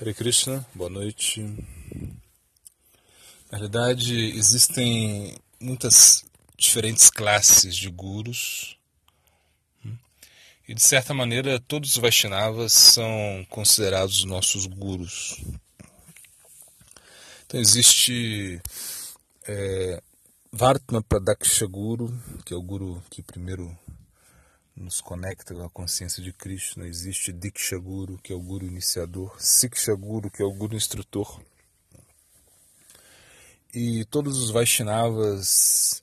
[0.00, 1.40] Hare Krishna, boa noite.
[3.50, 6.24] Na realidade, existem muitas
[6.56, 8.78] diferentes classes de gurus.
[10.68, 15.42] E de certa maneira, todos os Vaishnavas são considerados nossos gurus.
[17.44, 18.62] Então existe
[19.48, 20.00] é,
[20.52, 23.76] Vartma Pradaksha Guru, que é o guru que primeiro
[24.78, 26.86] nos conecta com a consciência de Krishna.
[26.86, 31.40] Existe Diksha Guru, que é o guru iniciador, Siksha Guru, que é o guru instrutor.
[33.74, 36.02] E todos os Vaishnavas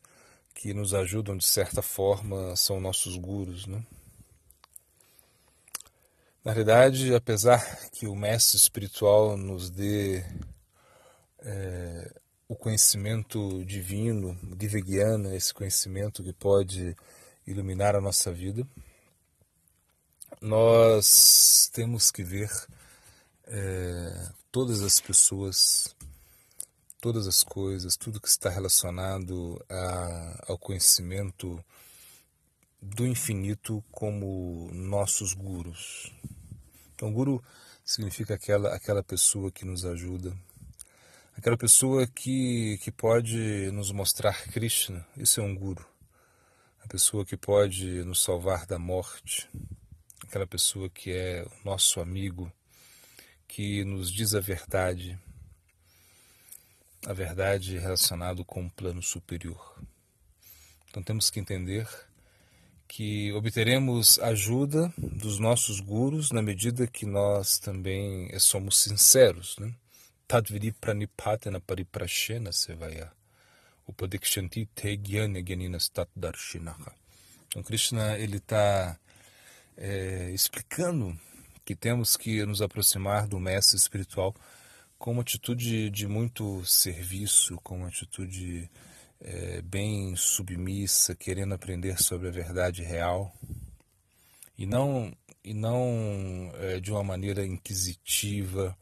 [0.53, 3.83] que nos ajudam de certa forma são nossos gurus, né?
[6.43, 10.23] Na realidade, apesar que o mestre espiritual nos dê
[11.39, 12.13] é,
[12.47, 16.95] o conhecimento divino, Divyagyan, esse conhecimento que pode
[17.45, 18.67] iluminar a nossa vida,
[20.41, 22.49] nós temos que ver
[23.47, 25.95] é, todas as pessoas,
[26.99, 31.63] todas as coisas, tudo que está relacionado a, ao conhecimento
[32.81, 36.11] do infinito como nossos gurus.
[36.93, 37.43] Então, guru
[37.83, 40.35] significa aquela, aquela pessoa que nos ajuda,
[41.37, 45.05] aquela pessoa que, que pode nos mostrar Krishna.
[45.17, 45.94] Isso é um guru
[46.85, 49.49] a pessoa que pode nos salvar da morte,
[50.23, 52.51] aquela pessoa que é o nosso amigo,
[53.47, 55.17] que nos diz a verdade,
[57.07, 59.81] a verdade relacionada com um plano superior.
[60.87, 61.89] Então temos que entender
[62.87, 69.57] que obteremos ajuda dos nossos gurus na medida que nós também somos sinceros.
[69.57, 69.73] Né?
[70.27, 73.11] Tadviri pranipatena pariprashena sevaya.
[73.87, 76.93] Upadikshanti te gyana gyanina stat darshinaha.
[77.47, 78.97] Então Krishna ele está
[79.77, 81.17] é, explicando
[81.63, 84.35] que temos que nos aproximar do mestre espiritual
[84.97, 88.69] com uma atitude de muito serviço, com uma atitude
[89.21, 93.33] é, bem submissa, querendo aprender sobre a verdade real
[94.57, 98.75] e não e não é, de uma maneira inquisitiva,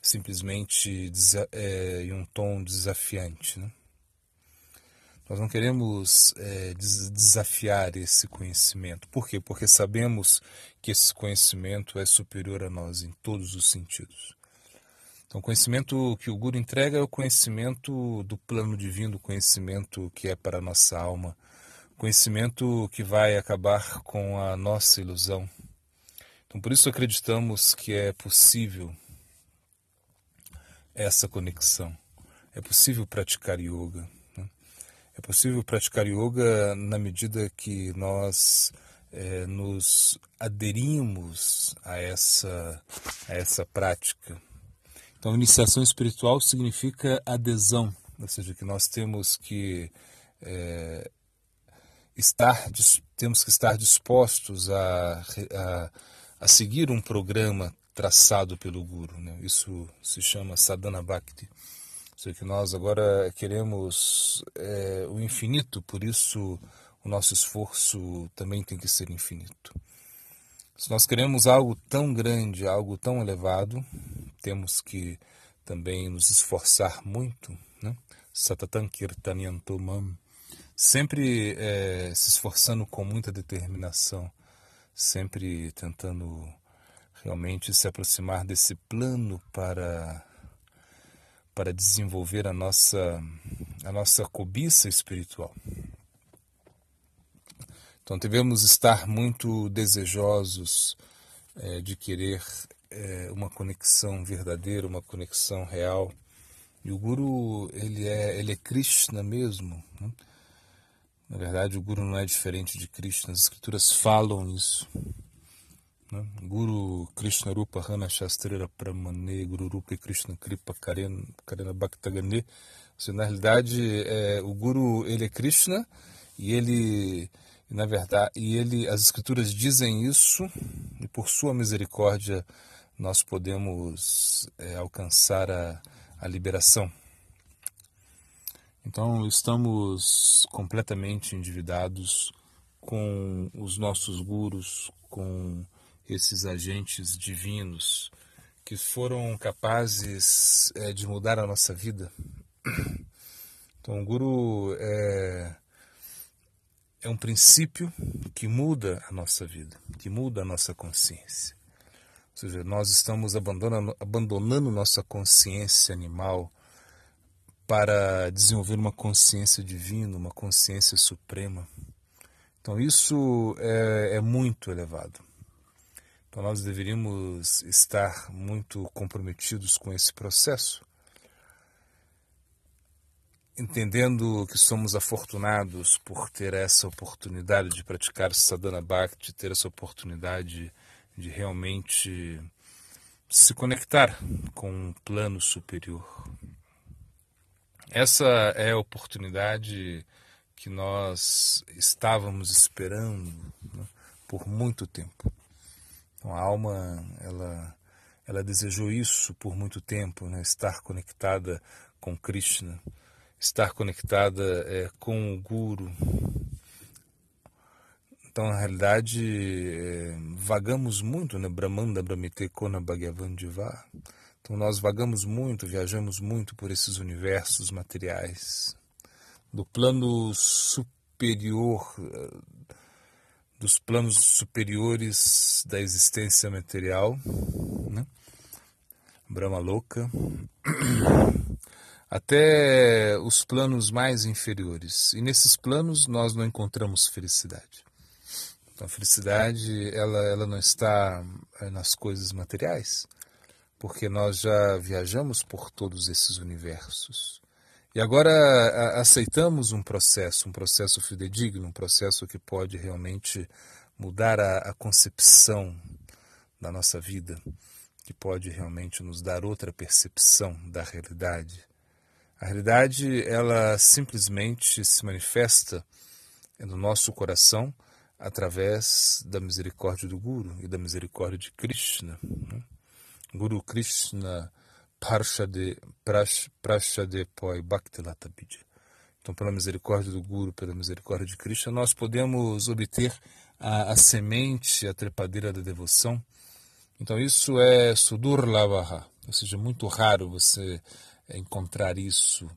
[0.00, 1.10] simplesmente
[1.50, 3.58] é, em um tom desafiante.
[3.58, 3.72] Né?
[5.28, 9.08] Nós não queremos é, desafiar esse conhecimento.
[9.08, 9.40] Por quê?
[9.40, 10.42] Porque sabemos
[10.80, 14.34] que esse conhecimento é superior a nós em todos os sentidos.
[15.26, 20.12] Então, o conhecimento que o Guru entrega é o conhecimento do plano divino, o conhecimento
[20.14, 21.34] que é para a nossa alma,
[21.96, 25.48] conhecimento que vai acabar com a nossa ilusão.
[26.46, 28.94] Então, por isso acreditamos que é possível
[30.94, 31.96] essa conexão.
[32.54, 34.06] É possível praticar yoga.
[35.16, 38.72] É possível praticar yoga na medida que nós
[39.12, 42.82] é, nos aderimos a essa,
[43.28, 44.40] a essa prática.
[45.18, 49.90] Então, iniciação espiritual significa adesão, ou seja, que nós temos que
[50.40, 51.10] é,
[52.16, 52.70] estar,
[53.16, 55.22] temos que estar dispostos a,
[55.54, 55.90] a,
[56.40, 59.18] a seguir um programa traçado pelo Guru.
[59.18, 59.38] Né?
[59.42, 61.48] Isso se chama sadhana bhakti.
[62.22, 66.56] Sei que nós agora queremos é, o infinito, por isso
[67.04, 69.74] o nosso esforço também tem que ser infinito.
[70.76, 73.84] Se nós queremos algo tão grande, algo tão elevado,
[74.40, 75.18] temos que
[75.64, 77.96] também nos esforçar muito, né?
[78.32, 80.16] Satatan Kirtanyantomam,
[80.76, 84.30] sempre é, se esforçando com muita determinação,
[84.94, 86.48] sempre tentando
[87.24, 90.24] realmente se aproximar desse plano para
[91.54, 93.22] para desenvolver a nossa,
[93.84, 95.54] a nossa cobiça espiritual.
[98.02, 100.96] Então devemos estar muito desejosos
[101.56, 102.42] é, de querer
[102.90, 106.12] é, uma conexão verdadeira, uma conexão real.
[106.84, 109.82] E o Guru, ele é, ele é Krishna mesmo.
[110.00, 110.10] Né?
[111.28, 113.32] Na verdade, o Guru não é diferente de Krishna.
[113.32, 114.88] As escrituras falam isso.
[116.12, 116.26] Né?
[116.42, 122.44] Guru Krishna Rupa Hana Shastrira Pramane Guru Rupa Krishna Kripa Karena, Karena Bhaktagane.
[123.08, 125.88] Na realidade, é, o Guru ele é Krishna
[126.38, 127.30] e ele,
[127.68, 130.44] na verdade, e ele, as escrituras dizem isso
[131.00, 132.44] e por sua misericórdia
[132.98, 135.80] nós podemos é, alcançar a,
[136.20, 136.92] a liberação.
[138.84, 142.30] Então estamos completamente endividados
[142.80, 145.64] com os nossos gurus, com
[146.08, 148.10] esses agentes divinos
[148.64, 152.12] que foram capazes é, de mudar a nossa vida.
[153.80, 155.56] Então, o Guru é,
[157.02, 157.92] é um princípio
[158.32, 161.56] que muda a nossa vida, que muda a nossa consciência.
[162.30, 166.50] Ou seja, nós estamos abandonando, abandonando nossa consciência animal
[167.66, 171.66] para desenvolver uma consciência divina, uma consciência suprema.
[172.60, 175.20] Então, isso é, é muito elevado.
[176.32, 180.82] Então, nós deveríamos estar muito comprometidos com esse processo,
[183.54, 190.72] entendendo que somos afortunados por ter essa oportunidade de praticar sadhana bhakti, ter essa oportunidade
[191.18, 192.40] de realmente
[193.28, 194.18] se conectar
[194.54, 196.26] com um plano superior.
[197.90, 198.24] Essa
[198.56, 200.02] é a oportunidade
[200.56, 203.30] que nós estávamos esperando
[203.74, 203.86] né,
[204.26, 205.30] por muito tempo.
[206.32, 207.76] Então, a alma, ela,
[208.26, 211.60] ela desejou isso por muito tempo, né, estar conectada
[212.00, 212.80] com Krishna,
[213.38, 215.92] estar conectada é, com o Guru.
[218.24, 221.50] Então, na realidade, é, vagamos muito, né?
[221.50, 223.84] Brahmanda Brahmite Kona Bhagavan Diva.
[224.40, 228.74] Então nós vagamos muito, viajamos muito por esses universos materiais,
[229.52, 232.38] do plano superior, eh,
[233.62, 237.16] dos planos superiores da existência material,
[237.88, 238.04] né?
[239.28, 240.10] Brahma Louca,
[242.10, 245.12] até os planos mais inferiores.
[245.12, 247.84] E nesses planos nós não encontramos felicidade.
[248.74, 251.24] Então a felicidade ela, ela não está
[251.60, 253.06] eh, nas coisas materiais
[253.78, 257.41] porque nós já viajamos por todos esses universos.
[257.94, 258.30] E agora
[258.98, 263.46] aceitamos um processo, um processo fidedigno, um processo que pode realmente
[263.98, 265.78] mudar a, a concepção
[266.58, 267.38] da nossa vida,
[268.04, 271.66] que pode realmente nos dar outra percepção da realidade.
[272.40, 275.84] A realidade, ela simplesmente se manifesta
[276.58, 277.74] no nosso coração
[278.18, 282.18] através da misericórdia do Guru e da misericórdia de Krishna.
[282.22, 282.62] Né?
[283.34, 284.50] Guru Krishna
[285.02, 288.60] Parshade, Prash, Prashade Poi Bhaktilata Bidya.
[289.20, 293.12] Então, pela misericórdia do Guru, pela misericórdia de Krishna, nós podemos obter
[293.58, 296.22] a, a semente, a trepadeira da devoção.
[297.00, 300.80] Então, isso é Sudur Lavaha, ou seja, muito raro você
[301.34, 302.48] encontrar isso,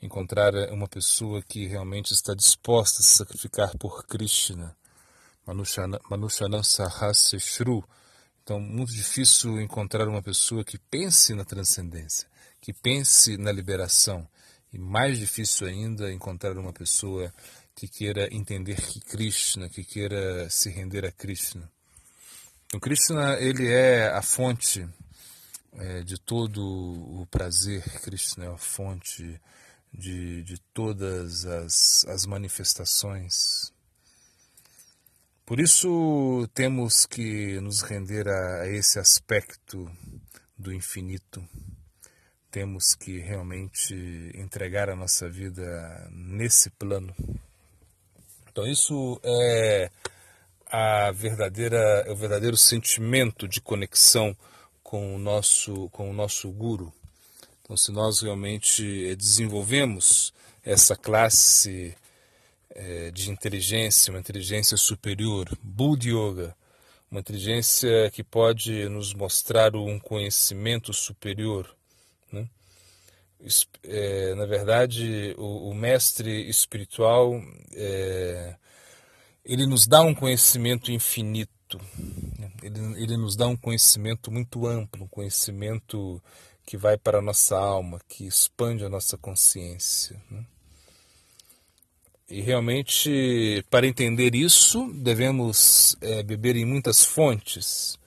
[0.00, 4.76] encontrar uma pessoa que realmente está disposta a se sacrificar por Krishna.
[5.46, 7.84] Manushanam Sahasya Shru,
[8.42, 12.26] então, muito difícil encontrar uma pessoa que pense na transcendência,
[12.60, 14.26] que pense na liberação.
[14.72, 17.32] E mais difícil ainda encontrar uma pessoa
[17.74, 21.70] que queira entender que Krishna, que queira se render a Krishna.
[22.66, 24.88] Então, Krishna, ele é a fonte
[25.74, 29.40] é, de todo o prazer, Krishna é a fonte
[29.92, 33.72] de, de todas as, as manifestações
[35.52, 39.86] por isso temos que nos render a, esse aspecto
[40.56, 41.46] do infinito.
[42.50, 43.94] Temos que realmente
[44.34, 45.62] entregar a nossa vida
[46.10, 47.14] nesse plano.
[48.50, 49.90] Então isso é
[50.68, 54.34] a verdadeira, é o verdadeiro sentimento de conexão
[54.82, 56.90] com o nosso, com o nosso guru.
[57.60, 60.32] Então, se nós realmente desenvolvemos
[60.64, 61.94] essa classe
[62.74, 66.56] é, de inteligência, uma inteligência superior, Buddha Yoga,
[67.10, 71.68] uma inteligência que pode nos mostrar um conhecimento superior.
[72.32, 72.48] Né?
[73.84, 77.40] É, na verdade, o, o mestre espiritual
[77.74, 78.56] é,
[79.44, 81.80] ele nos dá um conhecimento infinito,
[82.38, 82.50] né?
[82.62, 86.22] ele, ele nos dá um conhecimento muito amplo, um conhecimento
[86.64, 90.20] que vai para a nossa alma, que expande a nossa consciência.
[90.30, 90.46] Né?
[92.32, 97.98] E realmente, para entender isso, devemos é, beber em muitas fontes.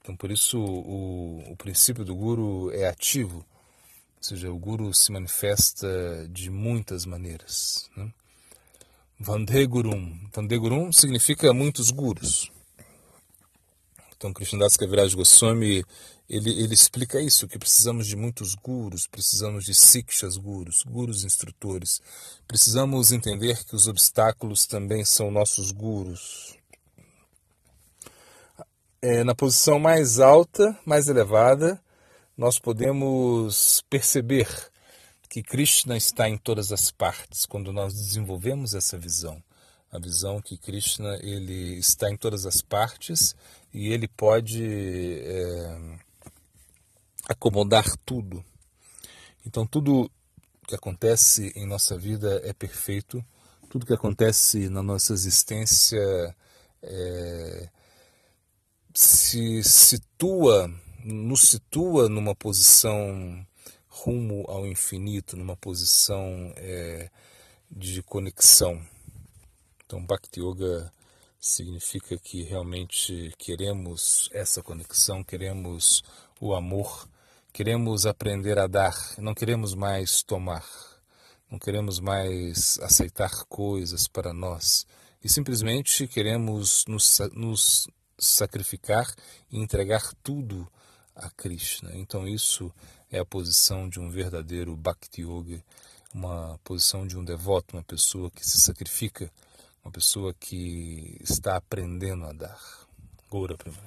[0.00, 3.38] Então, por isso, o, o princípio do Guru é ativo.
[3.38, 7.90] Ou seja, o Guru se manifesta de muitas maneiras.
[7.96, 8.12] Né?
[9.18, 10.16] Vandegurum.
[10.32, 12.52] Vandegurum significa muitos gurus.
[14.16, 15.84] Então, Krishnadas Kaviraj Goswami
[16.30, 22.00] ele, ele explica isso, que precisamos de muitos gurus, precisamos de sikshas gurus, gurus instrutores.
[22.46, 26.56] Precisamos entender que os obstáculos também são nossos gurus.
[29.02, 31.82] É, na posição mais alta, mais elevada,
[32.38, 34.46] nós podemos perceber
[35.28, 39.42] que Krishna está em todas as partes quando nós desenvolvemos essa visão
[39.92, 43.34] a visão que Krishna ele está em todas as partes
[43.74, 45.78] e ele pode é,
[47.30, 48.44] acomodar tudo.
[49.46, 50.10] Então, tudo
[50.66, 53.24] que acontece em nossa vida é perfeito,
[53.68, 56.36] tudo que acontece na nossa existência
[56.82, 57.68] é,
[58.92, 60.68] se situa,
[61.04, 63.46] nos situa numa posição
[63.88, 67.10] rumo ao infinito, numa posição é,
[67.70, 68.84] de conexão.
[69.86, 70.92] Então, Bhakti Yoga
[71.38, 76.02] significa que realmente queremos essa conexão, queremos
[76.40, 77.08] o amor,
[77.52, 80.64] queremos aprender a dar, não queremos mais tomar,
[81.50, 84.86] não queremos mais aceitar coisas para nós
[85.22, 87.88] e simplesmente queremos nos, nos
[88.18, 89.06] sacrificar
[89.50, 90.66] e entregar tudo
[91.14, 91.90] a Krishna.
[91.94, 92.72] Então, isso
[93.10, 95.62] é a posição de um verdadeiro Bhakti Yoga,
[96.14, 99.30] uma posição de um devoto, uma pessoa que se sacrifica
[99.84, 102.60] uma pessoa que está aprendendo a dar.
[103.30, 103.84] Goura primeiro.